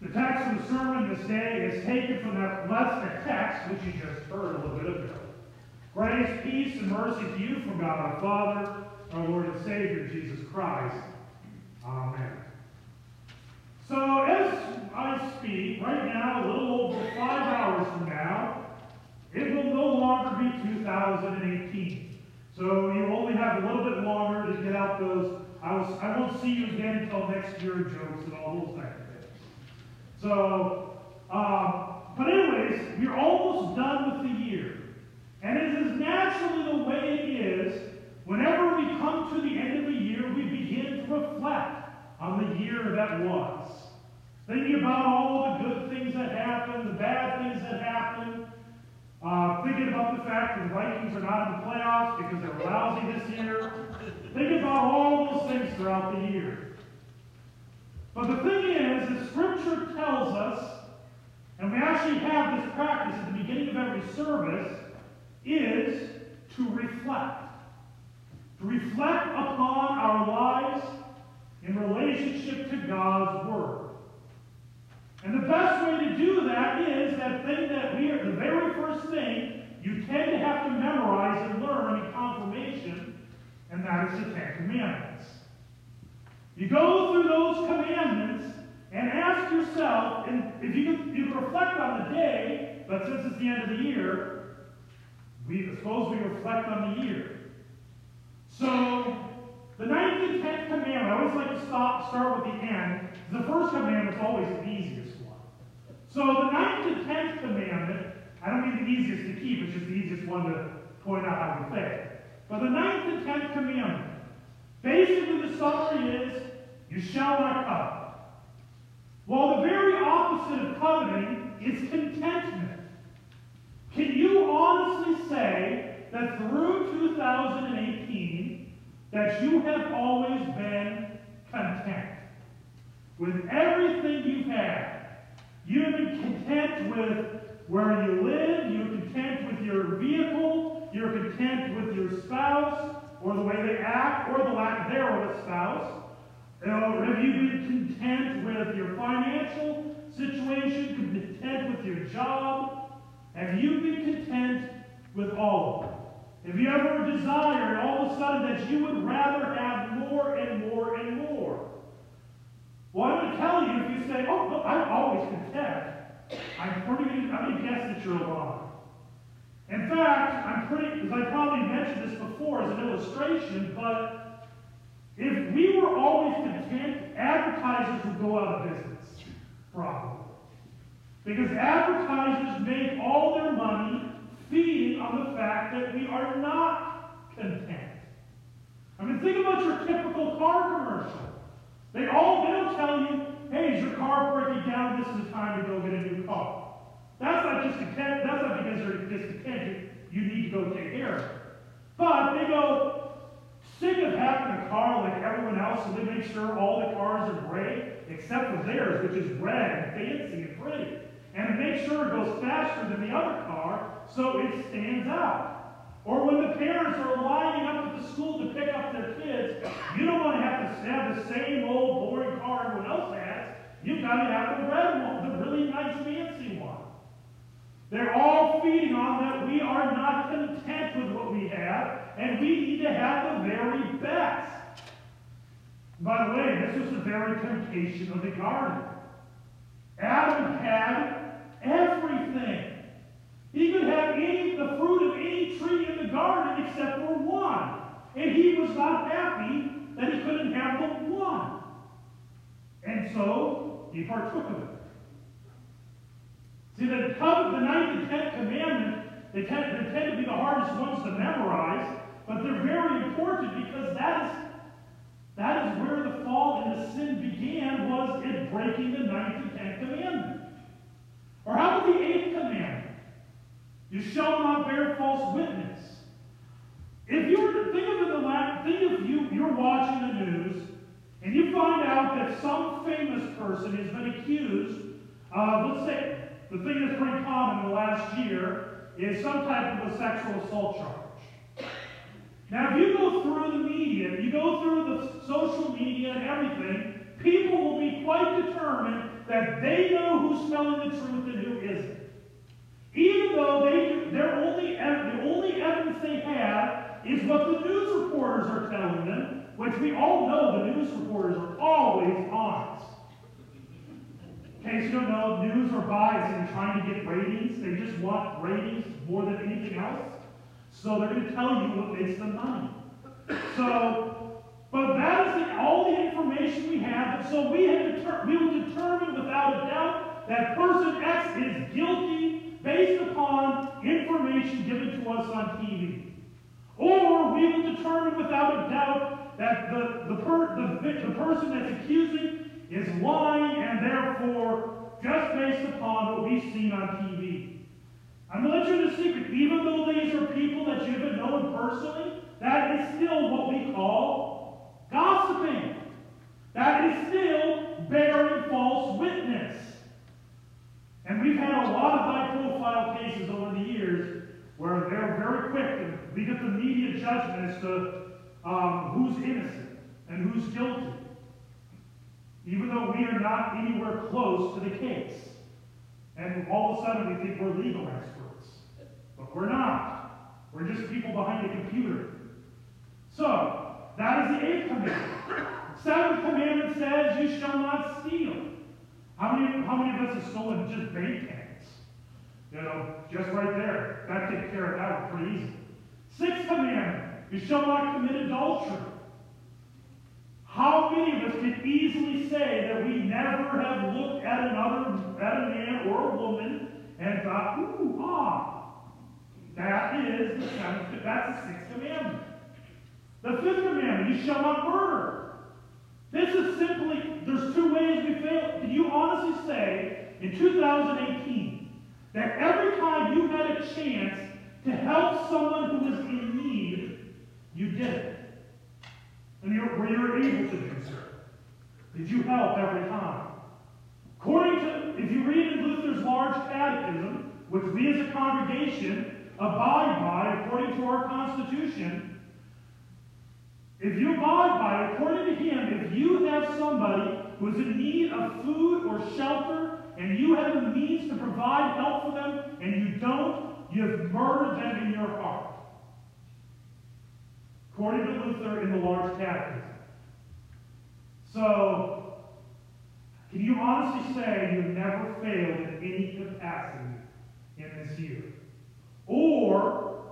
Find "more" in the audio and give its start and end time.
159.98-160.36, 160.68-160.96, 161.18-161.70, 319.08-319.24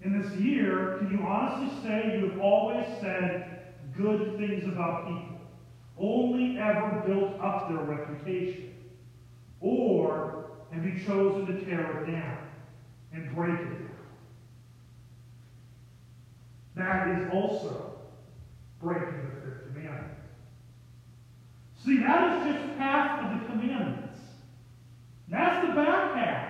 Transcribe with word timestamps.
in 0.00 0.18
this 0.18 0.34
year, 0.40 0.96
can 0.98 1.10
you 1.10 1.26
honestly 1.26 1.68
say 1.82 2.18
you 2.18 2.30
have 2.30 2.40
always 2.40 2.86
said 3.00 3.66
good 3.94 4.38
things 4.38 4.64
about 4.72 5.06
people? 5.06 5.38
Only 5.98 6.58
ever 6.58 7.04
built 7.06 7.38
up 7.42 7.68
their 7.68 7.84
reputation? 7.84 8.74
Or 9.60 10.46
have 10.72 10.82
you 10.86 11.04
chosen 11.04 11.46
to 11.46 11.64
tear 11.66 12.06
it 12.06 12.10
down 12.10 12.38
and 13.12 13.36
break 13.36 13.52
it 13.52 13.68
down? 13.68 13.92
That 16.74 17.20
is 17.20 17.30
also 17.30 17.92
breaking 18.80 19.26
the 19.26 19.46
fifth 19.46 19.74
commandment. 19.74 20.08
See, 21.84 21.98
that 21.98 22.32
is 22.32 22.54
just 22.54 22.78
half 22.78 23.20
of 23.20 23.38
the 23.38 23.52
commandments. 23.52 24.20
That's 25.28 25.68
the 25.68 25.74
back 25.74 26.14
half. 26.14 26.48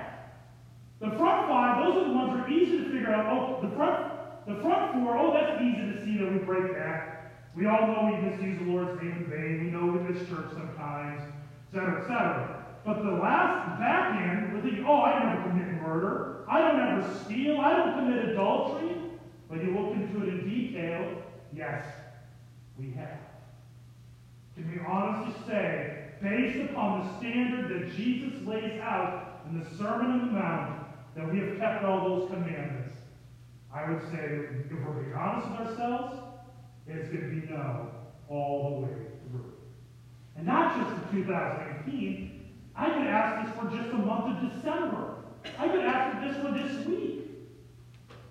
The 1.03 1.11
front 1.19 1.49
five, 1.49 1.83
those 1.83 1.97
are 1.97 2.07
the 2.07 2.15
ones 2.15 2.33
that 2.33 2.45
are 2.45 2.49
easy 2.49 2.77
to 2.79 2.92
figure 3.03 3.15
out. 3.15 3.27
Oh, 3.27 3.67
the 3.67 3.75
front, 3.75 4.47
the 4.47 4.55
front 4.63 4.95
four, 4.95 5.19
oh, 5.19 5.33
that's 5.33 5.61
easy 5.63 5.93
to 5.93 6.05
see 6.05 6.19
that 6.19 6.33
we 6.33 6.39
break 6.39 6.75
that. 6.75 7.33
We 7.55 7.67
all 7.67 7.87
know 7.87 8.11
we 8.15 8.31
misuse 8.31 8.59
the 8.59 8.65
Lord's 8.65 9.01
name 9.03 9.13
in 9.13 9.31
vain. 9.31 9.65
We 9.65 9.71
know 9.71 9.87
we 9.87 9.99
miss 10.09 10.27
church 10.29 10.53
sometimes, 10.53 11.23
etc., 11.69 12.01
etc. 12.01 12.65
But 12.85 13.03
the 13.03 13.11
last 13.11 13.79
back 13.79 14.21
end, 14.21 14.53
we're 14.53 14.63
thinking, 14.63 14.85
oh, 14.87 15.03
I 15.03 15.23
never 15.23 15.49
commit 15.49 15.83
murder. 15.83 16.45
I 16.49 16.61
don't 16.61 16.81
ever 16.81 17.19
steal. 17.25 17.61
I 17.61 17.77
don't 17.77 17.95
commit 17.99 18.31
adultery. 18.31 18.97
But 19.49 19.63
you 19.63 19.79
look 19.79 19.95
into 19.95 20.23
it 20.23 20.29
in 20.29 20.49
detail, 20.49 21.23
yes, 21.55 21.85
we 22.79 22.91
have. 22.93 23.19
Can 24.55 24.71
we 24.71 24.81
honestly 24.87 25.35
say, 25.47 26.07
based 26.23 26.71
upon 26.71 27.07
the 27.07 27.19
standard 27.19 27.69
that 27.69 27.97
Jesus 27.97 28.47
lays 28.47 28.81
out 28.81 29.43
in 29.49 29.63
the 29.63 29.77
Sermon 29.77 30.11
on 30.11 30.27
the 30.27 30.33
Mount, 30.33 30.87
that 31.15 31.31
we 31.31 31.39
have 31.41 31.59
kept 31.59 31.85
all 31.85 32.09
those 32.09 32.31
commandments? 32.31 32.82
I 33.75 33.91
would 33.91 34.03
say, 34.11 34.19
if 34.71 34.87
we're 34.87 34.93
being 34.93 35.15
honest 35.15 35.49
with 35.51 35.69
ourselves, 35.69 36.19
it's 36.87 37.09
going 37.09 37.23
to 37.23 37.41
be 37.41 37.53
no 37.53 37.89
all 38.29 38.81
the 38.81 38.87
way 38.87 38.93
through. 39.31 39.53
And 40.37 40.47
not 40.47 40.77
just 40.77 41.13
in 41.13 41.25
2018. 41.25 42.41
I 42.75 42.87
could 42.87 43.07
ask 43.07 43.47
this 43.47 43.55
for 43.59 43.77
just 43.77 43.91
the 43.91 43.99
month 43.99 44.37
of 44.37 44.51
December. 44.51 45.17
I 45.59 45.69
could 45.69 45.85
ask 45.85 46.17
for 46.17 46.27
this 46.27 46.37
for 46.43 46.53
this 46.53 46.87
week. 46.87 47.29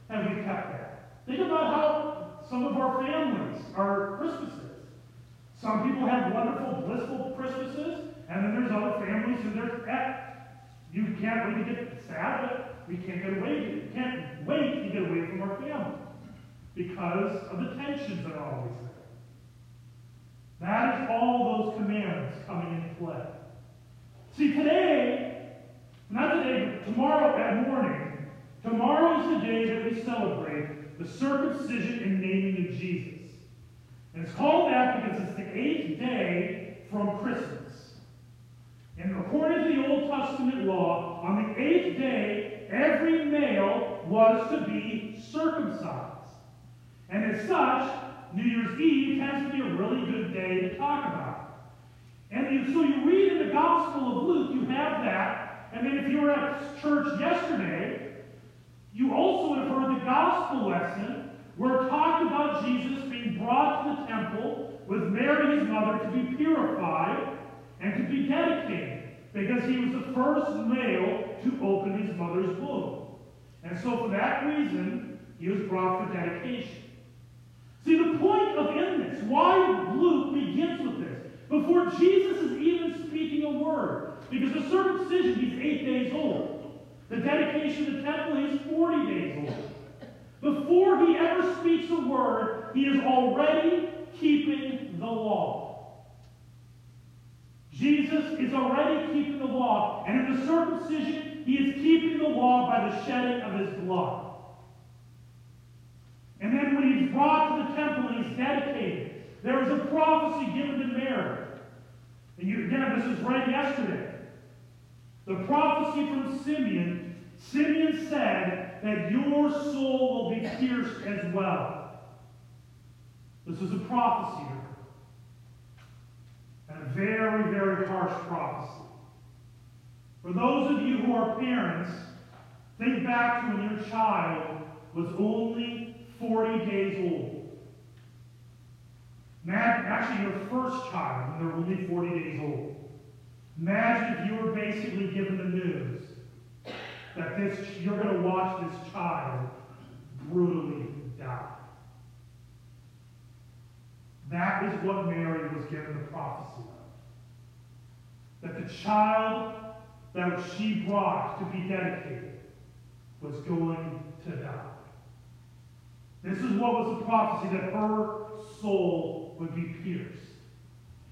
Have 0.10 0.26
we 0.26 0.42
kept 0.44 0.72
that? 0.72 1.12
Think 1.28 1.40
about 1.40 1.74
how 1.74 2.40
some 2.50 2.66
of 2.66 2.76
our 2.78 3.02
families 3.02 3.62
are 3.76 4.18
Christmases. 4.18 4.72
Some 5.62 5.88
people 5.88 6.08
have 6.08 6.34
wonderful, 6.34 6.82
blissful 6.88 7.34
Christmases, 7.38 8.00
and 8.30 8.44
then 8.44 8.56
there's 8.56 8.72
other 8.72 9.06
families 9.06 9.40
who 9.44 9.54
they're 9.54 9.88
at. 9.90 10.68
You 10.92 11.16
can't 11.22 11.56
to 11.56 11.74
get 11.74 12.04
sad, 12.08 12.50
but 12.50 12.84
we 12.88 12.98
can't 12.98 13.22
get 13.22 13.38
away. 13.38 13.84
We 13.86 13.92
can't 13.94 14.31
wait 14.46 14.84
to 14.84 14.90
get 14.90 15.10
away 15.10 15.28
from 15.28 15.42
our 15.42 15.56
family 15.58 15.98
because 16.76 17.44
of 17.50 17.60
the 17.60 17.76
tensions 17.76 18.24
that 18.26 18.34
are 18.34 18.54
always 18.54 18.74
there. 18.82 18.92
That 20.62 21.02
is 21.02 21.10
all 21.10 21.64
those 21.64 21.78
commands 21.78 22.36
coming 22.46 22.76
into 22.76 22.96
play. 22.96 23.26
See, 24.38 24.54
today, 24.54 25.54
not 26.10 26.36
today, 26.36 26.78
but 26.78 26.86
tomorrow 26.86 27.38
at 27.38 27.68
morning, 27.68 28.30
tomorrow 28.64 29.22
is 29.22 29.42
the 29.42 29.48
day 29.48 29.66
that 29.66 29.92
we 29.92 30.02
celebrate 30.04 31.00
the 31.00 31.08
circumcision 31.08 32.04
and 32.04 32.22
naming 32.22 32.68
of 32.68 32.78
Jesus. 32.78 33.32
And 34.14 34.26
it's 34.26 34.36
called 34.36 34.72
that 34.72 35.02
because 35.02 35.28
it's 35.28 35.36
the 35.36 35.58
eighth 35.58 36.00
day 36.00 36.78
from 36.90 37.18
Christmas. 37.20 37.94
And 38.98 39.18
according 39.18 39.64
to 39.64 39.82
the 39.82 39.88
Old 39.88 40.12
Testament 40.12 40.66
law, 40.66 41.22
on 41.24 41.54
the 41.54 41.60
eighth 41.62 41.98
day, 41.98 42.68
every 42.70 43.26
male 43.26 43.91
was 44.12 44.52
to 44.52 44.70
be 44.70 45.20
circumcised. 45.32 46.36
And 47.10 47.24
as 47.34 47.48
such, 47.48 47.92
New 48.34 48.44
Year's 48.44 48.80
Eve 48.80 49.20
tends 49.20 49.50
to 49.50 49.58
be 49.58 49.62
a 49.62 49.74
really 49.74 50.12
good 50.12 50.34
day 50.34 50.60
to 50.60 50.78
talk 50.78 51.06
about. 51.06 51.72
And 52.32 52.74
so 52.74 52.84
you 52.84 53.06
read 53.06 53.34
in 53.34 53.48
the 53.48 53.54
Gospel 53.54 54.20
of 54.20 54.24
Luke, 54.28 54.52
you 54.54 54.66
have 54.68 55.04
that. 55.04 55.70
And 55.74 55.86
then 55.86 55.98
if 55.98 56.12
you 56.12 56.22
were 56.22 56.32
at 56.32 56.82
church 56.82 57.20
yesterday, 57.20 58.12
you 58.94 59.14
also 59.14 59.50
would 59.50 59.60
have 59.60 59.68
heard 59.70 59.96
the 59.96 60.06
gospel 60.06 60.70
lesson 60.70 61.30
we're 61.58 61.88
talking 61.90 62.28
about 62.28 62.66
Jesus 62.66 63.04
being 63.10 63.38
brought 63.38 63.84
to 63.84 64.02
the 64.02 64.08
temple 64.08 64.82
with 64.88 65.04
Mary, 65.04 65.60
his 65.60 65.68
mother, 65.68 66.00
to 66.00 66.10
be 66.10 66.36
purified 66.36 67.38
and 67.80 67.94
to 67.98 68.04
be 68.12 68.28
dedicated 68.28 69.04
because 69.34 69.64
he 69.70 69.78
was 69.78 69.92
the 69.92 70.14
first 70.14 70.52
male 70.68 71.24
to 71.44 71.60
open 71.62 72.02
his 72.02 72.16
mother's 72.18 72.58
womb. 72.58 73.01
And 73.64 73.80
so, 73.80 73.98
for 73.98 74.10
that 74.10 74.46
reason, 74.46 75.20
he 75.40 75.50
was 75.50 75.62
brought 75.62 76.08
for 76.08 76.14
dedication. 76.14 76.84
See, 77.86 77.98
the 77.98 78.18
point 78.20 78.58
of 78.58 78.76
in 78.76 79.02
this, 79.02 79.24
why 79.24 79.92
Luke 79.96 80.34
begins 80.34 80.82
with 80.82 81.00
this, 81.00 81.32
before 81.50 81.86
Jesus 82.00 82.38
is 82.38 82.58
even 82.60 83.08
speaking 83.08 83.44
a 83.44 83.64
word, 83.64 84.14
because 84.30 84.54
the 84.54 84.70
circumcision, 84.70 85.36
he's 85.36 85.60
eight 85.60 85.86
days 85.86 86.14
old. 86.14 86.80
The 87.10 87.18
dedication 87.18 87.88
of 87.88 87.94
the 87.94 88.02
temple, 88.04 88.38
he's 88.38 88.62
40 88.70 89.12
days 89.12 89.50
old. 89.50 89.72
Before 90.42 91.06
he 91.06 91.18
ever 91.18 91.56
speaks 91.60 91.92
a 91.92 92.00
word, 92.00 92.72
he 92.74 92.86
is 92.86 93.04
already 93.04 93.90
keeping 94.20 94.98
the 95.00 95.06
law. 95.06 96.04
Jesus 97.72 98.40
is 98.40 98.54
already 98.54 99.08
keeping 99.08 99.40
the 99.40 99.46
law, 99.46 100.06
and 100.08 100.28
in 100.28 100.40
the 100.40 100.46
circumcision, 100.46 101.31
he 101.46 101.56
is 101.56 101.76
keeping 101.76 102.20
the 102.20 102.30
law 102.30 102.70
by 102.70 102.90
the 102.90 103.06
shedding 103.06 103.42
of 103.42 103.60
his 103.60 103.74
blood. 103.82 104.32
And 106.40 106.54
then 106.54 106.76
when 106.76 107.00
he's 107.00 107.12
brought 107.12 107.58
to 107.58 107.64
the 107.64 107.76
temple 107.76 108.10
and 108.10 108.26
he's 108.26 108.38
dedicated, 108.38 109.24
there 109.44 109.64
is 109.64 109.70
a 109.70 109.86
prophecy 109.86 110.52
given 110.54 110.80
to 110.80 110.88
Mary. 110.88 111.46
And 112.38 112.50
you, 112.50 112.66
again, 112.66 112.98
this 112.98 113.08
was 113.08 113.20
read 113.20 113.50
yesterday. 113.50 114.16
The 115.26 115.36
prophecy 115.46 116.08
from 116.08 116.40
Simeon, 116.44 117.16
Simeon 117.38 118.08
said 118.10 118.80
that 118.84 119.12
your 119.12 119.52
soul 119.52 120.30
will 120.30 120.36
be 120.36 120.42
pierced 120.58 121.06
as 121.06 121.34
well. 121.34 122.02
This 123.46 123.62
is 123.62 123.74
a 123.74 123.80
prophecy 123.86 124.48
And 126.70 126.82
a 126.82 126.86
very, 126.90 127.52
very 127.52 127.88
harsh 127.88 128.14
prophecy. 128.28 128.81
For 130.22 130.34
those 130.34 130.72
of 130.72 130.82
you 130.84 130.98
who 130.98 131.14
are 131.16 131.40
parents, 131.40 131.90
think 132.78 133.04
back 133.04 133.42
to 133.42 133.58
when 133.58 133.70
your 133.70 133.90
child 133.90 134.62
was 134.94 135.08
only 135.18 135.96
40 136.20 136.66
days 136.66 137.12
old. 137.12 137.58
actually, 139.50 140.30
your 140.30 140.40
first 140.50 140.92
child, 140.92 141.40
when 141.40 141.48
they're 141.48 141.56
only 141.56 141.88
40 141.88 142.10
days 142.10 142.40
old. 142.42 142.76
Imagine 143.60 144.24
if 144.24 144.32
you 144.32 144.46
were 144.46 144.52
basically 144.52 145.08
given 145.08 145.38
the 145.38 145.44
news 145.44 146.02
that 147.16 147.38
this 147.38 147.60
you're 147.82 148.02
going 148.02 148.16
to 148.16 148.22
watch 148.22 148.62
this 148.64 148.92
child 148.94 149.50
brutally 150.30 150.88
die. 151.18 151.52
That 154.30 154.64
is 154.64 154.84
what 154.84 155.08
Mary 155.08 155.50
was 155.54 155.66
given 155.66 155.94
the 155.94 156.06
prophecy 156.06 156.62
of. 156.62 158.50
That 158.50 158.68
the 158.68 158.74
child 158.74 159.61
that 160.14 160.42
she 160.58 160.76
brought 160.82 161.40
to 161.40 161.46
be 161.58 161.68
dedicated 161.68 162.40
was 163.22 163.36
going 163.42 164.04
to 164.26 164.36
die. 164.36 164.66
This 166.24 166.40
is 166.40 166.52
what 166.60 166.74
was 166.74 167.00
the 167.00 167.06
prophecy 167.06 167.56
that 167.56 167.74
her 167.74 168.26
soul 168.62 169.36
would 169.40 169.56
be 169.56 169.76
pierced. 169.84 170.18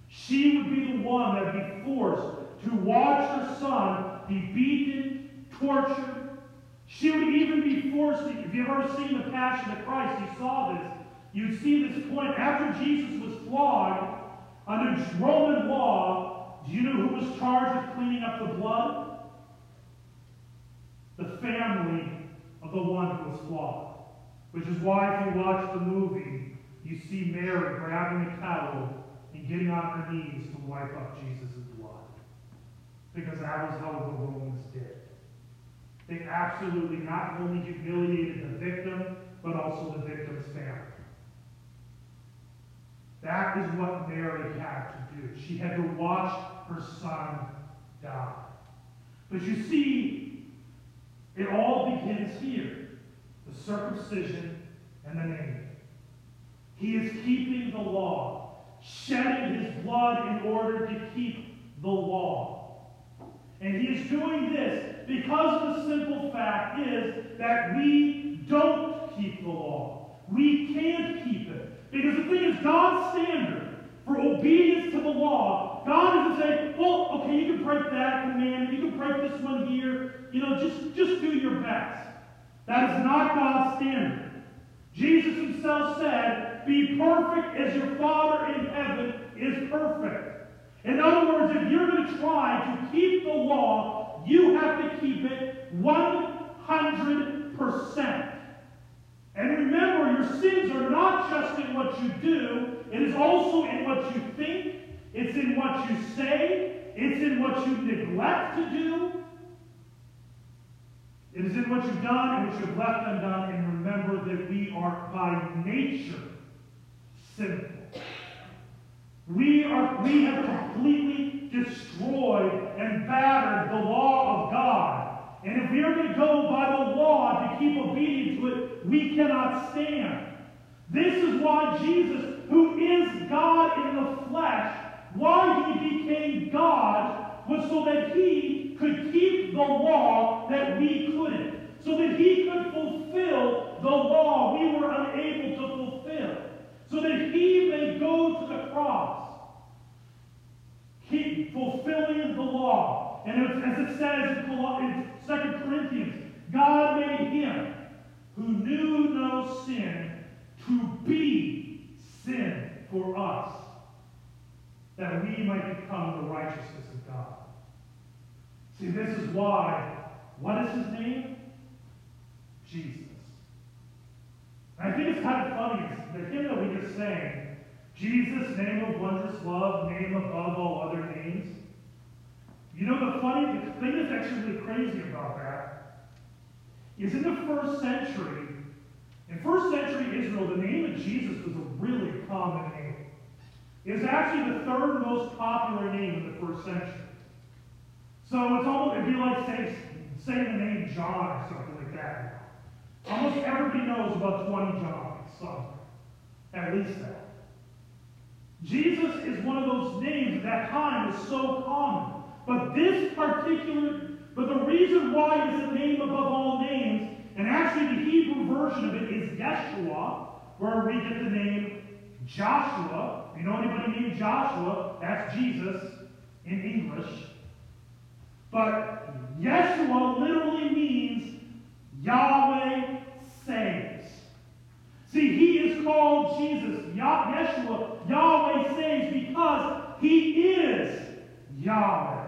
She 0.08 0.58
would 0.58 0.76
be 0.76 0.98
the 0.98 1.04
one 1.04 1.36
that 1.36 1.54
would 1.54 1.64
be 1.64 1.84
forced 1.84 2.40
to 2.66 2.76
watch 2.76 3.30
her 3.30 3.56
son 3.60 4.20
be 4.28 4.40
beaten, 4.54 5.46
tortured. 5.60 6.38
She 6.88 7.12
would 7.12 7.34
even 7.34 7.62
be 7.62 7.92
forced, 7.92 8.24
to, 8.24 8.30
if 8.30 8.54
you've 8.54 8.68
ever 8.68 8.88
seen 8.98 9.18
the 9.18 9.30
Passion 9.32 9.72
of 9.72 9.86
Christ, 9.86 10.20
you 10.20 10.38
saw 10.38 10.74
this. 10.74 10.92
You 11.32 11.58
see 11.58 11.88
this 11.88 12.10
point. 12.12 12.38
After 12.38 12.84
Jesus 12.84 13.22
was 13.22 13.36
flogged 13.48 14.24
under 14.68 15.02
Roman 15.20 15.70
law, 15.70 16.39
do 16.66 16.72
you 16.72 16.84
know 16.84 17.08
who 17.08 17.16
was 17.16 17.40
charged 17.40 17.88
with 17.88 17.96
cleaning 17.96 18.24
up 18.24 18.40
the 18.40 18.54
blood? 18.56 19.20
The 21.18 21.38
family 21.38 22.12
of 22.62 22.72
the 22.72 22.82
one 22.82 23.16
who 23.18 23.30
was 23.30 23.40
flogged. 23.48 23.90
Which 24.52 24.68
is 24.68 24.78
why 24.82 25.16
if 25.16 25.36
you 25.36 25.42
watch 25.42 25.74
the 25.74 25.80
movie, 25.80 26.58
you 26.84 27.00
see 27.10 27.32
Mary 27.32 27.80
grabbing 27.80 28.32
a 28.32 28.38
towel 28.40 29.06
and 29.34 29.48
getting 29.48 29.70
on 29.70 30.00
her 30.00 30.12
knees 30.12 30.48
to 30.48 30.62
wipe 30.68 30.96
up 30.96 31.20
Jesus' 31.22 31.54
blood. 31.78 32.04
Because 33.14 33.40
that 33.40 33.70
was 33.70 33.80
how 33.80 34.00
the 34.00 34.24
Romans 34.24 34.64
did. 34.74 34.98
They 36.08 36.26
absolutely 36.26 36.98
not 36.98 37.40
only 37.40 37.62
humiliated 37.72 38.44
the 38.44 38.58
victim, 38.58 39.18
but 39.44 39.56
also 39.56 39.96
the 39.98 40.06
victim's 40.08 40.46
family. 40.48 40.99
That 43.22 43.58
is 43.58 43.72
what 43.74 44.10
Mary 44.10 44.58
had 44.60 44.92
to 44.92 45.16
do. 45.16 45.30
She 45.40 45.58
had 45.58 45.76
to 45.76 45.84
watch 45.98 46.40
her 46.70 46.82
son 47.02 47.40
die. 48.02 48.34
But 49.30 49.42
you 49.42 49.64
see, 49.64 50.48
it 51.36 51.50
all 51.50 51.98
begins 51.98 52.42
here 52.42 52.90
the 53.48 53.62
circumcision 53.62 54.62
and 55.06 55.20
the 55.20 55.24
name. 55.24 55.68
He 56.76 56.96
is 56.96 57.12
keeping 57.26 57.72
the 57.72 57.90
law, 57.90 58.62
shedding 58.82 59.64
his 59.64 59.84
blood 59.84 60.28
in 60.28 60.50
order 60.50 60.88
to 60.88 61.10
keep 61.14 61.82
the 61.82 61.90
law. 61.90 62.86
And 63.60 63.76
he 63.76 63.88
is 63.88 64.10
doing 64.10 64.54
this 64.54 65.08
because 65.08 65.78
the 65.78 65.88
simple 65.88 66.32
fact 66.32 66.80
is 66.88 67.38
that 67.38 67.76
we 67.76 68.46
don't 68.48 69.14
keep 69.18 69.44
the 69.44 69.50
law. 69.50 70.12
We 70.32 70.74
can't 70.74 71.24
keep. 71.26 71.49
Because 71.92 72.18
the 72.18 72.24
thing 72.24 72.44
is, 72.44 72.64
God's 72.64 73.18
standard 73.18 73.78
for 74.06 74.20
obedience 74.20 74.94
to 74.94 75.02
the 75.02 75.10
law, 75.10 75.84
God 75.86 76.30
doesn't 76.30 76.42
say, 76.42 76.76
well, 76.78 77.22
okay, 77.22 77.36
you 77.36 77.54
can 77.54 77.64
break 77.64 77.90
that 77.92 78.24
commandment, 78.24 78.74
you 78.74 78.90
can 78.90 78.98
break 78.98 79.22
this 79.22 79.40
one 79.42 79.68
here. 79.68 80.16
You 80.32 80.42
know, 80.42 80.60
just, 80.60 80.96
just 80.96 81.22
do 81.22 81.34
your 81.34 81.62
best. 81.62 82.08
That 82.68 82.92
is 82.92 83.04
not 83.04 83.36
God's 83.36 83.78
standard. 83.78 84.44
Jesus 84.94 85.36
himself 85.36 86.00
said, 86.00 86.64
Be 86.66 86.98
perfect 86.98 87.58
as 87.58 87.76
your 87.76 87.96
Father 87.96 88.54
in 88.54 88.68
heaven 88.68 89.14
is 89.36 89.70
perfect. 89.72 90.52
In 90.84 91.00
other 91.00 91.34
words, 91.34 91.52
if 91.56 91.72
you're 91.72 91.88
going 91.88 92.06
to 92.06 92.18
try 92.20 92.64
to 92.66 92.78
keep 92.92 93.24
the 93.24 93.30
law, 93.30 94.24
you 94.28 94.54
have 94.56 94.82
to 94.82 94.90
keep 95.00 95.24
it 95.26 95.82
100%. 95.82 98.39
And 99.40 99.52
remember, 99.52 100.12
your 100.12 100.42
sins 100.42 100.70
are 100.76 100.90
not 100.90 101.30
just 101.30 101.62
in 101.62 101.74
what 101.74 102.04
you 102.04 102.10
do, 102.22 102.76
it 102.92 103.02
is 103.02 103.16
also 103.16 103.70
in 103.70 103.86
what 103.86 104.14
you 104.14 104.22
think, 104.36 104.76
it's 105.14 105.34
in 105.34 105.56
what 105.56 105.90
you 105.90 105.96
say, 106.18 106.92
it's 106.94 107.22
in 107.24 107.42
what 107.42 107.66
you 107.66 107.78
neglect 107.78 108.58
to 108.58 108.70
do, 108.70 109.24
it 111.34 111.46
is 111.46 111.54
in 111.54 111.70
what 111.70 111.86
you've 111.86 112.04
done 112.04 112.36
and 112.36 112.50
what 112.50 112.60
you've 112.60 112.78
left 112.78 113.08
undone, 113.08 113.54
and 113.54 113.66
remember 113.86 114.26
that 114.26 114.50
we 114.50 114.74
are 114.76 115.10
by 115.14 115.50
nature 115.64 116.20
sinful. 117.38 118.02
We, 119.34 119.64
are, 119.64 120.04
we 120.04 120.26
have 120.26 120.44
completely 120.44 121.50
destroyed 121.50 122.74
and 122.78 123.08
battered 123.08 123.72
the 123.72 123.86
law 123.86 124.48
of 124.48 124.52
God. 124.52 125.20
And 125.46 125.62
if 125.62 125.72
we 125.72 125.82
are 125.82 125.96
going 125.96 126.10
to 126.10 126.16
go 126.16 126.50
by 126.50 126.84
the 126.84 126.89
keep 127.60 127.78
obedience 127.78 128.40
to 128.40 128.48
it, 128.48 128.86
we 128.86 129.16
cannot 129.16 129.72
stand. 129.72 130.26
This 130.92 131.24
is 131.24 131.42
why 131.42 131.78
Jesus, 131.82 132.40
who 132.50 132.78
is 132.80 133.30
God 133.30 133.90
in 133.90 133.96
the 134.04 134.28
flesh, 134.30 134.76
why 135.16 135.80
he 135.80 136.04
became 136.04 136.50
God 136.52 137.48
was 137.48 137.70
so 137.70 137.86
that 137.86 138.16
he 138.16 138.76
could 138.80 139.12
keep 139.12 139.54
the 139.54 139.58
law 139.58 140.48
that 140.50 140.80
we 140.80 141.08
couldn't, 141.08 141.60
so 141.84 141.98
that 141.98 142.20
he 142.20 142.46
could 142.46 142.72
fulfill 142.74 143.78
the 143.82 143.90
law 143.90 144.58
we 144.58 144.80
were 144.80 144.90
unable 144.90 145.56
to 145.58 145.76
fulfill, 145.76 146.38
so 146.90 147.02
that 147.02 147.32
he 147.34 147.70
may 147.70 148.00
go 148.00 148.42
to 148.42 148.54
the 148.54 148.70
cross, 148.72 149.28
keep 151.10 151.54
fulfilling 151.54 152.36
the 152.36 152.42
law. 152.42 153.24
And 153.26 153.64
as 153.64 153.90
it 153.90 153.98
says 153.98 154.38
in 154.38 154.50
2 155.28 155.36
Corinthians, 155.64 156.29
God 156.52 157.00
made 157.00 157.30
him 157.30 157.76
who 158.36 158.48
knew 158.48 159.10
no 159.10 159.64
sin 159.66 160.12
to 160.68 160.98
be 161.06 161.90
sin 162.26 162.70
for 162.90 163.18
us, 163.18 163.54
that 164.98 165.24
we 165.24 165.44
might 165.44 165.82
become 165.82 166.22
the 166.22 166.30
righteousness 166.30 166.86
of 166.94 167.08
God. 167.08 167.36
See, 168.80 168.88
this 168.88 169.10
is 169.18 169.30
why. 169.30 169.96
What 170.40 170.66
is 170.66 170.72
his 170.72 170.88
name? 170.94 171.36
Jesus. 172.70 173.02
And 174.80 174.94
I 174.94 174.96
think 174.96 175.10
it's 175.10 175.22
kind 175.22 175.52
of 175.52 175.58
funny. 175.58 175.86
The 176.14 176.26
hymn 176.30 176.44
that 176.46 176.62
we 176.62 176.80
just 176.80 176.96
sang, 176.96 177.58
Jesus, 177.96 178.58
name 178.58 178.86
of 178.86 179.02
wondrous 179.02 179.44
love, 179.44 179.92
name 179.92 180.16
above 180.16 180.58
all 180.58 180.90
other 180.90 181.06
names. 181.08 181.48
You 182.76 182.88
know, 182.88 183.14
the 183.14 183.22
funny 183.22 183.60
the 183.60 183.74
thing 183.82 184.08
that's 184.08 184.26
actually 184.26 184.54
really 184.54 184.62
crazy 184.62 185.02
about 185.10 185.38
that 185.38 185.79
is 187.00 187.14
in 187.14 187.24
the 187.24 187.42
first 187.48 187.82
century, 187.82 188.48
In 189.30 189.40
first 189.44 189.72
century 189.72 190.26
Israel, 190.26 190.48
the 190.48 190.58
name 190.58 190.94
of 190.94 190.98
Jesus 190.98 191.46
was 191.46 191.56
a 191.56 191.60
really 191.78 192.22
common 192.28 192.72
name. 192.72 192.96
It 193.86 193.94
was 193.94 194.04
actually 194.04 194.54
the 194.54 194.66
third 194.66 195.02
most 195.06 195.38
popular 195.38 195.94
name 195.94 196.16
in 196.16 196.34
the 196.34 196.46
first 196.46 196.66
century. 196.66 197.06
So 198.30 198.58
it's 198.58 198.68
almost, 198.68 198.98
it'd 198.98 199.14
be 199.14 199.20
like 199.20 199.46
saying, 199.46 199.76
saying 200.26 200.44
the 200.44 200.64
name 200.64 200.92
John 200.94 201.44
or 201.44 201.48
something 201.50 201.76
like 201.78 201.96
that. 201.96 202.50
Almost 203.10 203.38
everybody 203.38 203.86
knows 203.86 204.16
about 204.16 204.48
20 204.48 204.80
Johns 204.82 205.30
somewhere. 205.40 205.66
At 206.54 206.76
least 206.76 207.00
that. 207.00 207.30
Jesus 208.64 209.16
is 209.24 209.44
one 209.46 209.58
of 209.58 209.66
those 209.66 210.04
names 210.04 210.38
at 210.38 210.44
that 210.44 210.70
time 210.70 211.14
is 211.14 211.28
so 211.28 211.64
common. 211.66 212.24
But 212.46 212.76
this 212.76 213.14
particular, 213.14 214.09
but 214.36 214.48
the 214.48 214.66
reason 214.66 215.14
why 215.14 215.50
it's 215.50 215.64
a 215.64 215.74
name 215.74 216.02
above 216.02 216.32
all 216.32 216.62
names, 216.62 217.18
and 217.36 217.48
actually 217.48 217.96
the 217.96 218.12
Hebrew 218.12 218.46
version 218.46 218.90
of 218.90 218.96
it 218.96 219.10
is 219.10 219.40
Yeshua, 219.40 220.28
where 220.58 220.86
we 220.86 220.94
get 220.94 221.24
the 221.24 221.30
name 221.30 221.82
Joshua. 222.26 223.32
If 223.34 223.42
you 223.42 223.48
know 223.48 223.58
anybody 223.58 224.00
named 224.00 224.18
Joshua, 224.18 224.98
that's 225.02 225.34
Jesus 225.34 225.82
in 226.46 226.64
English. 226.64 227.26
But 228.52 229.40
Yeshua 229.40 230.20
literally 230.20 230.70
means 230.70 231.40
Yahweh 232.02 233.00
saves. 233.46 234.06
See, 235.12 235.38
he 235.38 235.58
is 235.58 235.84
called 235.84 236.40
Jesus, 236.40 236.86
Yeshua, 236.96 238.08
Yahweh 238.08 238.76
saves, 238.76 239.28
because 239.28 239.84
he 240.00 240.54
is 240.54 241.00
Yahweh. 241.58 242.19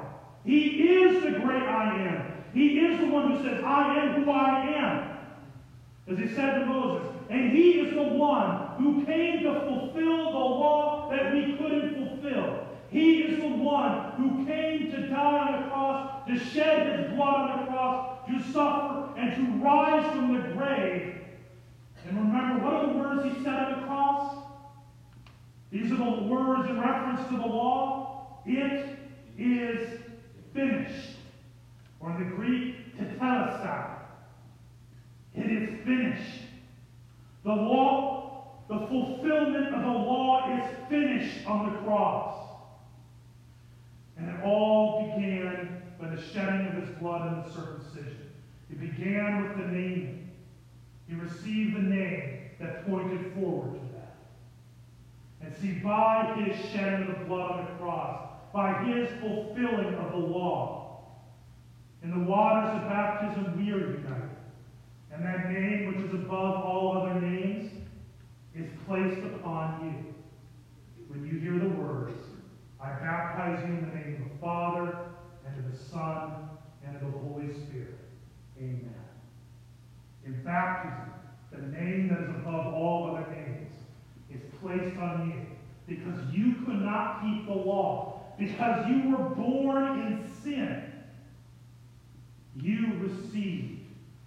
He 0.46 0.90
is 0.90 1.24
the 1.24 1.32
great 1.40 1.64
I 1.64 2.02
am. 2.02 2.44
He 2.54 2.80
is 2.80 3.00
the 3.00 3.08
one 3.08 3.32
who 3.32 3.44
says, 3.44 3.64
I 3.64 3.98
am 3.98 4.24
who 4.24 4.32
I 4.32 4.66
am. 4.68 5.18
As 6.08 6.18
he 6.18 6.28
said 6.36 6.60
to 6.60 6.66
Moses, 6.66 7.08
and 7.30 7.52
he 7.52 7.80
is 7.80 7.94
the 7.94 8.04
one 8.04 8.76
who 8.78 9.06
came 9.06 9.44
to 9.44 9.62
fulfill 9.62 10.32
the 10.32 10.38
law 10.38 11.10
that 11.12 11.34
we 11.34 11.56
couldn't 11.56 11.96
fulfill. 11.96 12.68
He 12.90 13.22
is 13.22 13.42
the 13.42 13.48
one 13.48 14.12
who 14.18 14.46
came 14.46 14.92
to 14.92 15.08
die 15.08 15.48
on 15.48 15.62
the 15.62 15.70
cross, 15.70 16.27
to 16.27 16.38
shed 16.38 17.00
his 17.00 17.16
blood 17.16 17.51
on 17.51 17.60
the 17.60 17.72
cross, 17.72 18.27
to 18.27 18.51
suffer, 18.51 19.18
and 19.18 19.36
to 19.36 19.64
rise 19.64 20.12
from 20.12 20.34
the 20.34 20.50
grave. 20.50 21.16
And 22.06 22.18
remember, 22.18 22.66
what 22.66 22.74
are 22.74 22.88
the 22.88 23.00
words 23.00 23.24
he 23.24 23.44
said 23.44 23.54
on 23.54 23.80
the 23.80 23.88
cross? 23.88 24.36
These 25.72 25.92
are 25.94 25.98
the 25.98 26.24
words 26.24 26.70
in 26.70 26.80
reference 26.82 27.25
to 27.30 27.38
the 27.38 27.48
law. 27.48 28.42
It 28.46 28.98
is 29.38 30.00
finished. 30.53 31.18
Or 32.00 32.11
in 32.11 32.20
the 32.20 32.35
Greek, 32.35 32.98
tetelestai. 32.98 34.00
It 35.35 35.46
is 35.46 35.70
finished. 35.85 36.42
The 37.44 37.53
law, 37.53 38.53
the 38.68 38.79
fulfillment 38.87 39.74
of 39.74 39.81
the 39.81 39.87
law 39.87 40.57
is 40.57 40.90
finished 40.90 41.46
on 41.48 41.72
the 41.72 41.79
cross. 41.79 42.37
And 44.18 44.29
it 44.29 44.44
all 44.44 45.16
began 45.16 45.81
by 46.00 46.09
the 46.09 46.22
shedding 46.22 46.68
of 46.68 46.87
his 46.87 46.96
blood 46.98 47.33
and 47.33 47.46
the 47.46 47.51
circumcision. 47.53 48.29
It 48.70 48.79
began 48.79 49.44
with 49.44 49.57
the 49.57 49.72
naming. 49.72 50.29
He 51.07 51.16
received 51.16 51.75
the 51.75 51.81
name 51.81 52.40
that 52.59 52.87
pointed 52.87 53.33
forward 53.33 53.74
to 53.74 53.79
that. 53.96 54.16
And 55.42 55.55
see, 55.57 55.79
by 55.79 56.33
his 56.44 56.72
shedding 56.72 57.09
of 57.09 57.20
the 57.20 57.25
blood 57.25 57.51
on 57.51 57.66
the 57.66 57.72
cross, 57.72 58.30
by 58.53 58.83
his 58.83 59.09
fulfilling 59.20 59.96
of 59.96 60.11
the 60.11 60.18
law, 60.18 60.81
in 62.03 62.11
the 62.11 62.29
waters 62.29 62.75
of 62.75 62.90
baptism 62.90 63.57
we 63.57 63.72
are 63.72 63.79
united. 63.79 64.29
And 65.11 65.25
that 65.25 65.51
name, 65.51 65.87
which 65.87 66.05
is 66.05 66.14
above 66.14 66.66
all 66.66 66.98
other 66.98 67.20
names, 67.22 67.72
is 68.55 68.68
placed 68.87 69.24
upon 69.35 69.85
you. 69.85 70.14
When 71.07 71.25
you 71.25 71.40
hear 71.40 71.59
the 71.59 71.75
words, 71.75 72.18
I 72.79 72.90
baptize 72.94 73.64
you 73.68 73.75
in 73.75 73.90
the 73.90 73.96
name 73.96 74.24
of 74.24 74.31
the 74.31 74.37
Father, 74.40 74.98
and 75.46 75.66
of 75.66 75.72
the 75.72 75.77
Son, 75.77 76.50
and 76.85 76.96
of 76.96 77.01
the 77.01 77.18
Holy 77.20 77.53
Spirit. 77.53 78.00
Amen. 78.57 78.96
In 80.25 80.42
baptism, 80.44 81.11
the 81.51 81.61
name 81.77 82.07
that 82.09 82.22
is 82.22 82.29
above 82.29 82.74
all 82.74 83.16
other 83.16 83.29
names 83.31 83.72
is 84.33 84.42
placed 84.61 84.98
on 84.98 85.29
you 85.29 85.96
because 85.96 86.20
you 86.31 86.55
could 86.66 86.81
not 86.81 87.22
keep 87.22 87.46
the 87.46 87.53
law, 87.53 88.11
because 88.42 88.88
you 88.88 89.12
were 89.12 89.30
born 89.36 90.01
in 90.01 90.27
sin. 90.44 90.92
You 92.56 92.94
received 93.00 93.82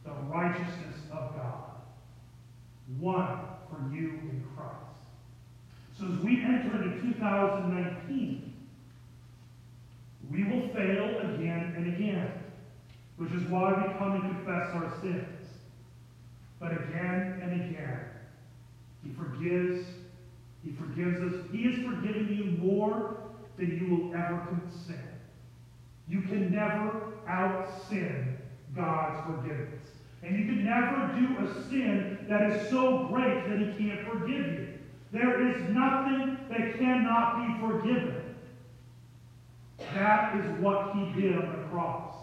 the 0.04 0.12
righteousness 0.28 1.00
of 1.12 1.34
God, 1.34 1.70
won 3.00 3.40
for 3.68 3.92
you 3.92 4.10
in 4.10 4.44
Christ. 4.54 4.78
So 5.98 6.04
as 6.04 6.24
we 6.24 6.44
enter 6.44 6.80
into 6.80 7.00
2019, 7.14 8.52
we 10.30 10.44
will 10.44 10.68
fail 10.68 11.18
again 11.34 11.74
and 11.76 11.94
again, 11.94 12.30
which 13.16 13.32
is 13.32 13.42
why 13.50 13.72
we 13.72 13.98
come 13.98 14.12
and 14.12 14.22
confess 14.22 14.70
our 14.74 14.96
sins. 15.00 15.48
But 16.60 16.70
again 16.70 17.40
and 17.42 17.52
again, 17.62 18.00
He 19.02 19.12
forgives. 19.12 19.84
He 20.64 20.70
forgives 20.70 21.20
us. 21.20 21.40
He 21.50 21.64
has 21.64 21.84
forgiven 21.84 22.28
you 22.32 22.64
more 22.64 23.23
than 23.56 23.78
you 23.78 23.96
will 23.96 24.14
ever 24.14 24.60
sin. 24.86 25.00
You 26.08 26.22
can 26.22 26.52
never 26.52 27.14
out 27.26 27.68
sin 27.88 28.36
God's 28.74 29.26
forgiveness. 29.26 29.88
And 30.22 30.38
you 30.38 30.44
can 30.46 30.64
never 30.64 31.12
do 31.18 31.46
a 31.46 31.68
sin 31.68 32.18
that 32.28 32.50
is 32.50 32.68
so 32.70 33.06
great 33.12 33.48
that 33.48 33.58
He 33.58 33.88
can't 33.88 34.06
forgive 34.08 34.46
you. 34.46 34.68
There 35.12 35.48
is 35.48 35.70
nothing 35.70 36.38
that 36.50 36.78
cannot 36.78 37.46
be 37.46 37.60
forgiven. 37.60 38.34
That 39.94 40.36
is 40.36 40.60
what 40.60 40.94
He 40.94 41.20
did 41.20 41.36
on 41.36 41.52
the 41.52 41.68
cross. 41.68 42.14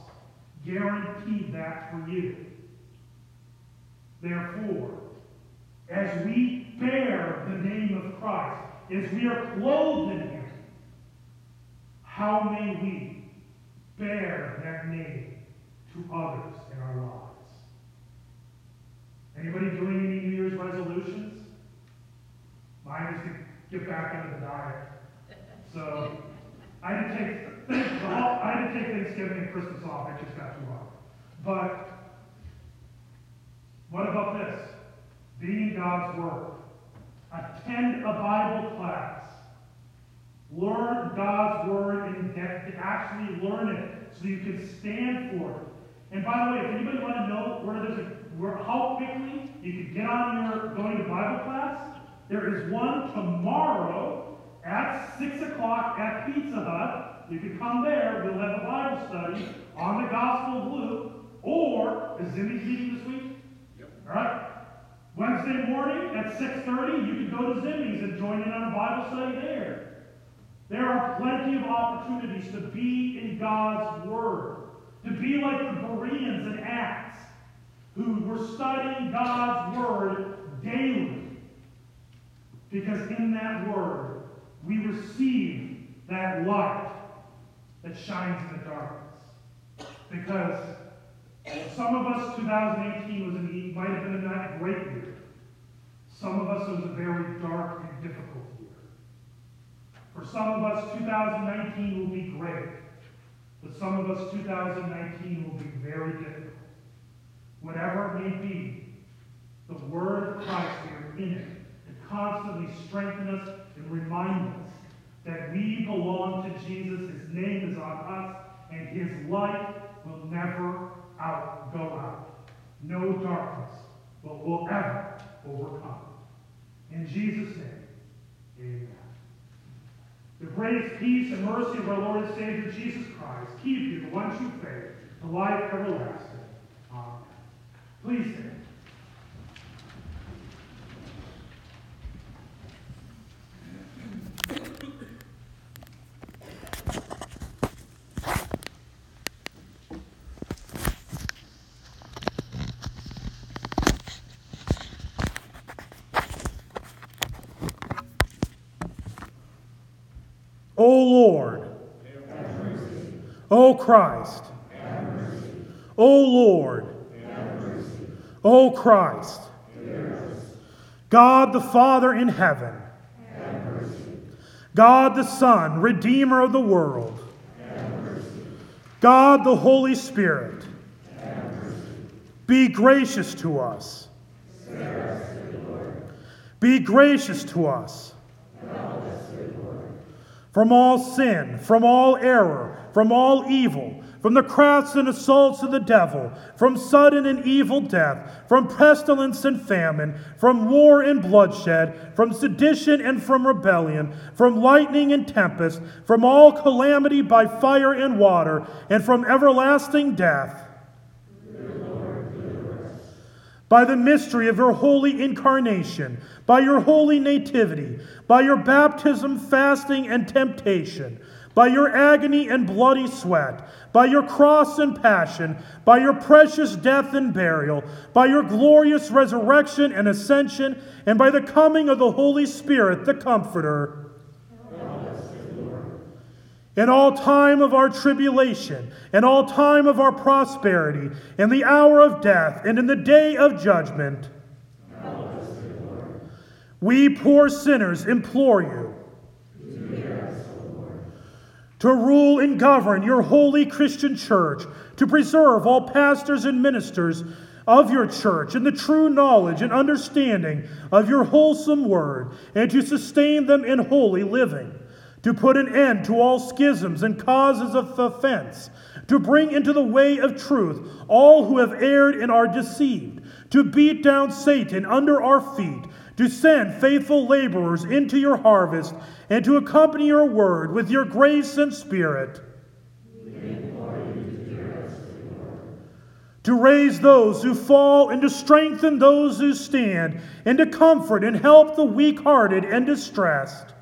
Guaranteed 0.65 1.53
that 1.53 1.91
for 1.91 2.09
you. 2.09 2.35
Therefore, 4.21 4.99
as 5.89 6.25
we 6.25 6.75
bear 6.79 7.45
the 7.47 7.57
name 7.57 7.97
of 7.97 8.19
Christ, 8.19 8.61
as 8.91 9.11
we 9.13 9.27
are 9.27 9.55
clothed 9.57 10.11
in 10.13 10.30
how 12.21 12.39
may 12.51 12.75
we 12.83 13.23
bear 13.97 14.61
that 14.63 14.89
name 14.95 15.37
to 15.91 16.15
others 16.15 16.53
in 16.71 16.79
our 16.79 16.95
lives? 16.97 17.49
Anybody 19.35 19.71
doing 19.71 20.05
any 20.05 20.19
New 20.27 20.29
Year's 20.29 20.53
resolutions? 20.53 21.41
Mine 22.85 23.15
is 23.15 23.23
to 23.71 23.79
get 23.79 23.89
back 23.89 24.13
on 24.13 24.33
the 24.33 24.45
diet. 24.45 24.87
So 25.73 26.23
I 26.83 26.93
to 26.93 27.09
take 27.09 27.47
I 27.71 28.67
to 28.67 28.79
take 28.79 28.93
Thanksgiving 28.93 29.37
and 29.39 29.51
Christmas 29.51 29.83
off. 29.85 30.07
I 30.07 30.23
just 30.23 30.37
got 30.37 30.59
too 30.59 30.65
hard. 30.67 30.87
But 31.43 31.89
what 33.89 34.07
about 34.07 34.37
this? 34.37 34.69
Being 35.39 35.73
God's 35.75 36.19
Word. 36.19 36.51
Attend 37.33 38.03
a 38.03 38.13
Bible 38.13 38.77
class. 38.77 39.20
Learn 40.55 41.11
God's 41.15 41.69
Word 41.69 42.15
in 42.15 42.33
depth. 42.33 42.73
Actually 42.77 43.47
learn 43.47 43.75
it 43.75 44.11
so 44.19 44.27
you 44.27 44.39
can 44.39 44.67
stand 44.79 45.31
for 45.31 45.51
it. 45.51 45.67
And 46.11 46.25
by 46.25 46.45
the 46.45 46.51
way, 46.51 46.65
if 46.65 46.75
anybody 46.75 46.99
want 46.99 47.15
to 47.15 47.27
know 47.27 47.61
where 47.63 47.81
there's 47.81 47.99
a, 47.99 48.03
where, 48.37 48.57
how 48.57 48.95
quickly 48.97 49.49
you 49.61 49.85
can 49.85 49.93
get 49.93 50.05
on 50.05 50.51
your 50.51 50.75
going 50.75 50.97
to 50.97 51.03
Bible 51.05 51.43
class, 51.45 51.99
there 52.29 52.53
is 52.53 52.71
one 52.71 53.13
tomorrow 53.13 54.37
at 54.65 55.17
6 55.19 55.41
o'clock 55.41 55.97
at 55.99 56.25
Pizza 56.25 56.55
Hut. 56.55 57.27
You 57.29 57.39
can 57.39 57.57
come 57.57 57.83
there. 57.85 58.21
We'll 58.25 58.39
have 58.39 58.61
a 58.61 58.65
Bible 58.65 59.07
study 59.07 59.55
on 59.77 60.03
the 60.03 60.09
Gospel 60.09 60.61
of 60.61 60.73
Luke. 60.73 61.11
Or, 61.43 62.17
is 62.21 62.33
Zimmy's 62.33 62.63
meeting 62.63 62.97
this 62.97 63.07
week? 63.07 63.37
Yep. 63.79 63.89
All 64.07 64.15
right? 64.15 64.47
Wednesday 65.15 65.71
morning 65.71 66.15
at 66.15 66.37
6.30, 66.37 67.07
you 67.07 67.13
can 67.13 67.31
go 67.31 67.53
to 67.53 67.61
Zimmy's 67.61 68.03
and 68.03 68.17
join 68.17 68.41
in 68.43 68.51
on 68.51 68.71
a 68.71 68.75
Bible 68.75 69.09
study 69.09 69.35
there. 69.41 69.80
There 70.71 70.87
are 70.87 71.19
plenty 71.19 71.57
of 71.57 71.65
opportunities 71.65 72.49
to 72.53 72.61
be 72.61 73.19
in 73.21 73.37
God's 73.37 74.07
Word, 74.07 74.69
to 75.03 75.11
be 75.11 75.41
like 75.41 75.59
the 75.59 75.85
Bereans 75.85 76.47
in 76.47 76.59
Acts, 76.63 77.19
who 77.93 78.21
were 78.21 78.47
studying 78.55 79.11
God's 79.11 79.77
Word 79.77 80.63
daily. 80.63 81.23
Because 82.71 83.01
in 83.11 83.33
that 83.33 83.67
Word, 83.67 84.23
we 84.65 84.77
receive 84.77 85.87
that 86.09 86.47
light 86.47 86.89
that 87.83 87.97
shines 87.97 88.41
in 88.49 88.59
the 88.59 88.63
darkness. 88.63 89.23
Because 90.09 90.77
some 91.75 91.97
of 91.97 92.07
us, 92.07 92.37
2018 92.37 93.25
was 93.25 93.35
an, 93.35 93.73
might 93.75 93.89
have 93.89 94.03
been 94.03 94.25
a 94.25 94.55
great 94.57 94.77
year. 94.77 95.15
Some 96.17 96.39
of 96.39 96.47
us, 96.47 96.69
it 96.69 96.71
was 96.71 96.91
a 96.91 96.93
very 96.93 97.41
dark 97.41 97.81
and 97.89 98.01
difficult 98.01 98.45
year. 98.57 98.60
For 100.21 100.27
some 100.27 100.63
of 100.63 100.63
us, 100.63 100.93
2019 100.99 101.99
will 101.99 102.15
be 102.15 102.29
great. 102.37 102.69
But 103.63 103.75
some 103.79 103.99
of 103.99 104.11
us, 104.11 104.31
2019 104.31 105.49
will 105.49 105.57
be 105.57 105.69
very 105.83 106.13
difficult. 106.13 106.53
Whatever 107.61 108.17
it 108.17 108.21
may 108.21 108.47
be, 108.47 108.85
the 109.67 109.83
Word 109.87 110.37
of 110.37 110.45
Christ 110.45 110.77
here 110.87 111.13
in 111.17 111.33
it 111.33 111.47
and 111.87 111.95
constantly 112.07 112.71
strengthen 112.87 113.29
us 113.29 113.49
and 113.75 113.89
remind 113.89 114.53
us 114.53 114.69
that 115.25 115.51
we 115.53 115.85
belong 115.85 116.43
to 116.43 116.67
Jesus, 116.67 116.99
His 116.99 117.29
name 117.33 117.71
is 117.71 117.77
on 117.77 117.97
us, 118.07 118.35
and 118.71 118.89
His 118.89 119.27
light 119.27 119.73
will 120.05 120.27
never 120.27 120.89
out, 121.19 121.73
go 121.73 121.79
out. 121.79 122.47
No 122.83 123.13
darkness 123.13 123.75
will, 124.21 124.37
will 124.37 124.67
ever 124.69 125.19
overcome. 125.47 126.01
In 126.91 127.07
Jesus' 127.07 127.57
name, 127.57 127.87
amen. 128.59 129.00
The 130.41 130.47
grace, 130.47 130.91
peace, 130.99 131.31
and 131.31 131.45
mercy 131.45 131.77
of 131.77 131.87
our 131.87 131.99
Lord 131.99 132.25
and 132.25 132.33
Savior 132.33 132.71
Jesus 132.71 133.03
Christ 133.19 133.51
keep 133.63 133.77
you, 133.77 134.01
the 134.01 134.07
one 134.07 134.35
true 134.35 134.51
faith, 134.63 134.91
the 135.21 135.27
life 135.27 135.71
everlasting. 135.71 136.39
Amen. 136.91 137.21
Please 138.03 138.33
stand. 138.33 138.61
O 160.77 160.87
Lord, 160.87 161.69
O 163.51 163.75
Christ, 163.75 164.45
O 165.97 166.07
Lord, 166.07 166.87
O 168.45 168.71
Christ, 168.71 169.41
God 171.09 171.51
the 171.51 171.59
Father 171.59 172.13
in 172.13 172.29
heaven, 172.29 172.73
God 174.73 175.15
the 175.15 175.23
Son, 175.23 175.81
Redeemer 175.81 176.41
of 176.41 176.53
the 176.53 176.61
world, 176.61 177.19
God 179.01 179.43
the 179.43 179.57
Holy 179.57 179.95
Spirit, 179.95 180.63
be 182.47 182.69
gracious 182.69 183.35
to 183.35 183.59
us. 183.59 184.07
Be 186.61 186.79
gracious 186.79 187.43
to 187.45 187.67
us 187.67 188.13
from 190.53 190.71
all 190.71 190.99
sin, 190.99 191.57
from 191.57 191.83
all 191.83 192.17
error, 192.17 192.77
from 192.93 193.11
all 193.11 193.49
evil, 193.49 194.03
from 194.21 194.33
the 194.33 194.43
crafts 194.43 194.95
and 194.95 195.07
assaults 195.07 195.63
of 195.63 195.71
the 195.71 195.79
devil, 195.79 196.31
from 196.57 196.77
sudden 196.77 197.25
and 197.25 197.45
evil 197.45 197.81
death, 197.81 198.43
from 198.47 198.67
pestilence 198.67 199.45
and 199.45 199.61
famine, 199.61 200.13
from 200.37 200.69
war 200.69 201.01
and 201.01 201.21
bloodshed, 201.21 202.13
from 202.15 202.33
sedition 202.33 203.01
and 203.01 203.23
from 203.23 203.47
rebellion, 203.47 204.13
from 204.35 204.61
lightning 204.61 205.13
and 205.13 205.27
tempest, 205.27 205.81
from 206.05 206.23
all 206.23 206.51
calamity 206.51 207.21
by 207.21 207.47
fire 207.47 207.93
and 207.93 208.19
water, 208.19 208.67
and 208.89 209.03
from 209.03 209.25
everlasting 209.25 210.13
death 210.15 210.67
by 213.71 213.85
the 213.85 213.95
mystery 213.95 214.49
of 214.49 214.57
your 214.57 214.73
holy 214.73 215.23
incarnation, 215.23 216.19
by 216.45 216.59
your 216.59 216.81
holy 216.81 217.21
nativity, 217.21 217.97
by 218.27 218.41
your 218.41 218.57
baptism, 218.57 219.39
fasting, 219.39 220.09
and 220.09 220.27
temptation, 220.27 221.17
by 221.53 221.67
your 221.67 221.89
agony 221.95 222.49
and 222.49 222.67
bloody 222.67 223.07
sweat, 223.07 223.65
by 223.93 224.03
your 224.03 224.23
cross 224.23 224.77
and 224.77 225.01
passion, 225.01 225.55
by 225.85 225.97
your 225.97 226.13
precious 226.13 226.75
death 226.75 227.13
and 227.13 227.33
burial, 227.33 227.81
by 228.11 228.25
your 228.25 228.43
glorious 228.43 229.09
resurrection 229.09 229.93
and 229.93 230.05
ascension, 230.05 230.77
and 231.05 231.17
by 231.17 231.29
the 231.29 231.41
coming 231.41 231.87
of 231.87 231.97
the 231.97 232.11
Holy 232.11 232.45
Spirit, 232.45 233.05
the 233.05 233.13
Comforter 233.13 234.00
in 236.75 236.89
all 236.89 237.11
time 237.11 237.61
of 237.61 237.73
our 237.73 237.89
tribulation, 237.89 238.91
in 239.13 239.23
all 239.23 239.45
time 239.45 239.87
of 239.87 239.99
our 239.99 240.11
prosperity, 240.11 241.13
in 241.37 241.49
the 241.49 241.63
hour 241.63 242.01
of 242.01 242.21
death, 242.21 242.63
and 242.65 242.79
in 242.79 242.87
the 242.87 242.95
day 242.95 243.35
of 243.35 243.61
judgment. 243.61 244.29
We 246.79 247.09
poor 247.09 247.49
sinners 247.49 248.05
implore 248.05 248.61
you 248.61 248.95
to 251.79 251.93
rule 251.93 252.39
and 252.39 252.59
govern 252.59 253.01
your 253.01 253.23
holy 253.23 253.65
Christian 253.65 254.15
church, 254.15 254.63
to 254.97 255.07
preserve 255.07 255.65
all 255.65 255.89
pastors 255.89 256.45
and 256.45 256.61
ministers 256.61 257.23
of 257.67 257.91
your 257.91 258.05
church 258.05 258.53
in 258.53 258.63
the 258.63 258.71
true 258.71 259.09
knowledge 259.09 259.63
and 259.63 259.73
understanding 259.73 260.67
of 260.91 261.09
your 261.09 261.23
wholesome 261.23 261.85
word, 261.85 262.31
and 262.53 262.69
to 262.69 262.81
sustain 262.83 263.47
them 263.47 263.65
in 263.65 263.79
holy 263.79 264.23
living 264.23 264.71
to 265.23 265.33
put 265.33 265.57
an 265.57 265.75
end 265.75 266.05
to 266.05 266.19
all 266.19 266.39
schisms 266.39 267.03
and 267.03 267.23
causes 267.23 267.75
of 267.75 267.97
offense, 267.99 268.69
to 269.07 269.19
bring 269.19 269.51
into 269.51 269.73
the 269.73 269.83
way 269.83 270.17
of 270.17 270.41
truth 270.41 270.79
all 271.07 271.45
who 271.45 271.59
have 271.59 271.81
erred 271.81 272.15
and 272.15 272.31
are 272.31 272.47
deceived, 272.47 273.21
to 273.51 273.63
beat 273.63 274.01
down 274.01 274.31
Satan 274.31 274.85
under 274.85 275.21
our 275.21 275.41
feet, 275.55 275.83
to 276.17 276.27
send 276.27 276.73
faithful 276.81 277.27
laborers 277.27 277.83
into 277.83 278.17
your 278.17 278.37
harvest, 278.37 278.93
and 279.29 279.45
to 279.45 279.57
accompany 279.57 280.07
your 280.07 280.25
word 280.25 280.71
with 280.71 280.89
your 280.89 281.05
grace 281.05 281.57
and 281.57 281.73
spirit. 281.73 282.41
To 286.43 286.59
raise 286.59 286.99
those 286.99 287.43
who 287.43 287.53
fall 287.53 288.09
and 288.09 288.19
to 288.23 288.29
strengthen 288.29 288.97
those 288.97 289.37
who 289.39 289.53
stand, 289.53 290.19
and 290.43 290.57
to 290.57 290.65
comfort 290.65 291.23
and 291.23 291.35
help 291.35 291.75
the 291.75 291.85
weak 291.85 292.21
hearted 292.21 292.65
and 292.65 292.85
distressed. 292.85 293.73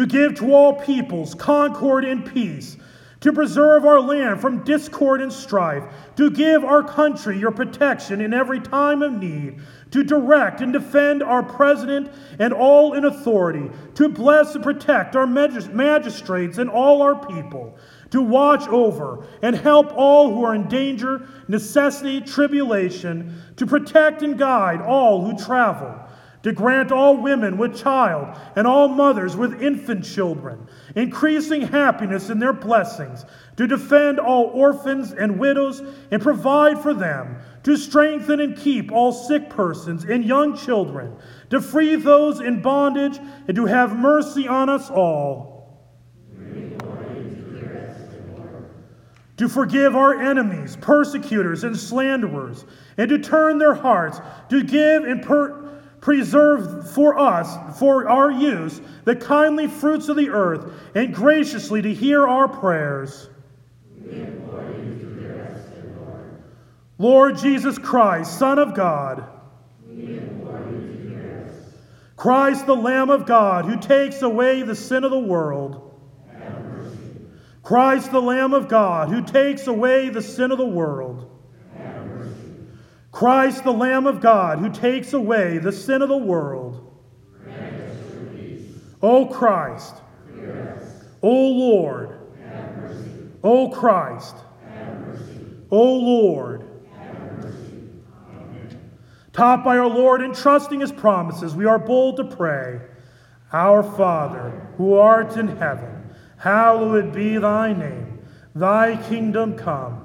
To 0.00 0.06
give 0.06 0.36
to 0.36 0.54
all 0.54 0.72
peoples 0.72 1.34
concord 1.34 2.06
and 2.06 2.24
peace, 2.24 2.78
to 3.20 3.34
preserve 3.34 3.84
our 3.84 4.00
land 4.00 4.40
from 4.40 4.64
discord 4.64 5.20
and 5.20 5.30
strife, 5.30 5.84
to 6.16 6.30
give 6.30 6.64
our 6.64 6.82
country 6.82 7.38
your 7.38 7.50
protection 7.50 8.22
in 8.22 8.32
every 8.32 8.60
time 8.60 9.02
of 9.02 9.12
need, 9.12 9.60
to 9.90 10.02
direct 10.02 10.62
and 10.62 10.72
defend 10.72 11.22
our 11.22 11.42
president 11.42 12.10
and 12.38 12.54
all 12.54 12.94
in 12.94 13.04
authority, 13.04 13.70
to 13.94 14.08
bless 14.08 14.54
and 14.54 14.64
protect 14.64 15.16
our 15.16 15.26
magistrates 15.26 16.56
and 16.56 16.70
all 16.70 17.02
our 17.02 17.26
people, 17.26 17.76
to 18.08 18.22
watch 18.22 18.66
over 18.68 19.26
and 19.42 19.54
help 19.54 19.92
all 19.94 20.32
who 20.32 20.42
are 20.42 20.54
in 20.54 20.66
danger, 20.66 21.28
necessity, 21.46 22.22
tribulation, 22.22 23.38
to 23.56 23.66
protect 23.66 24.22
and 24.22 24.38
guide 24.38 24.80
all 24.80 25.22
who 25.22 25.36
travel 25.36 25.99
to 26.42 26.52
grant 26.52 26.90
all 26.90 27.16
women 27.16 27.58
with 27.58 27.76
child 27.76 28.36
and 28.56 28.66
all 28.66 28.88
mothers 28.88 29.36
with 29.36 29.62
infant 29.62 30.04
children 30.04 30.66
increasing 30.94 31.62
happiness 31.62 32.30
in 32.30 32.38
their 32.38 32.52
blessings, 32.52 33.24
to 33.56 33.66
defend 33.66 34.18
all 34.18 34.44
orphans 34.46 35.12
and 35.12 35.38
widows 35.38 35.82
and 36.10 36.22
provide 36.22 36.78
for 36.78 36.94
them, 36.94 37.36
to 37.62 37.76
strengthen 37.76 38.40
and 38.40 38.56
keep 38.56 38.90
all 38.90 39.12
sick 39.12 39.50
persons 39.50 40.04
and 40.04 40.24
young 40.24 40.56
children, 40.56 41.14
to 41.50 41.60
free 41.60 41.94
those 41.96 42.40
in 42.40 42.62
bondage, 42.62 43.18
and 43.46 43.54
to 43.54 43.66
have 43.66 43.96
mercy 43.96 44.48
on 44.48 44.68
us 44.68 44.90
all. 44.90 45.60
to 49.40 49.48
forgive 49.48 49.96
our 49.96 50.20
enemies, 50.20 50.76
persecutors, 50.82 51.64
and 51.64 51.74
slanderers, 51.74 52.66
and 52.98 53.08
to 53.08 53.18
turn 53.18 53.56
their 53.56 53.72
hearts, 53.72 54.20
to 54.50 54.62
give 54.62 55.04
and 55.04 55.22
per- 55.22 55.59
preserve 56.00 56.90
for 56.92 57.18
us, 57.18 57.78
for 57.78 58.08
our 58.08 58.30
use, 58.30 58.80
the 59.04 59.16
kindly 59.16 59.66
fruits 59.66 60.08
of 60.08 60.16
the 60.16 60.30
earth, 60.30 60.72
and 60.94 61.14
graciously 61.14 61.82
to 61.82 61.92
hear 61.92 62.26
our 62.26 62.48
prayers. 62.48 63.28
Lord 66.98 67.38
Jesus 67.38 67.78
Christ, 67.78 68.38
Son 68.38 68.58
of 68.58 68.74
God, 68.74 69.24
Christ, 72.16 72.66
the 72.66 72.76
Lamb 72.76 73.08
of 73.08 73.24
God, 73.24 73.64
who 73.64 73.78
takes 73.78 74.20
away 74.20 74.60
the 74.60 74.74
sin 74.74 75.04
of 75.04 75.10
the 75.10 75.18
world. 75.18 75.86
Christ, 77.62 78.12
the 78.12 78.20
Lamb 78.20 78.52
of 78.52 78.68
God, 78.68 79.08
who 79.08 79.22
takes 79.22 79.66
away 79.66 80.10
the 80.10 80.20
sin 80.20 80.50
of 80.50 80.58
the 80.58 80.66
world. 80.66 81.29
Christ, 83.12 83.64
the 83.64 83.72
Lamb 83.72 84.06
of 84.06 84.20
God, 84.20 84.58
who 84.58 84.70
takes 84.70 85.12
away 85.12 85.58
the 85.58 85.72
sin 85.72 86.02
of 86.02 86.08
the 86.08 86.16
world. 86.16 86.86
O 89.02 89.26
Christ, 89.26 89.94
O 91.22 91.30
Lord, 91.30 92.18
O 93.42 93.70
Christ, 93.70 94.36
O 95.70 95.94
Lord. 95.94 96.66
Taught 99.32 99.64
by 99.64 99.78
our 99.78 99.88
Lord 99.88 100.22
and 100.22 100.34
trusting 100.34 100.80
his 100.80 100.92
promises, 100.92 101.54
we 101.54 101.64
are 101.64 101.78
bold 101.78 102.16
to 102.16 102.24
pray 102.24 102.80
Our 103.52 103.82
Father, 103.82 104.68
who 104.76 104.94
art 104.94 105.36
in 105.36 105.56
heaven, 105.56 106.10
hallowed 106.36 107.12
be 107.12 107.38
thy 107.38 107.72
name. 107.72 108.18
Thy 108.54 108.96
kingdom 109.08 109.56
come. 109.56 110.04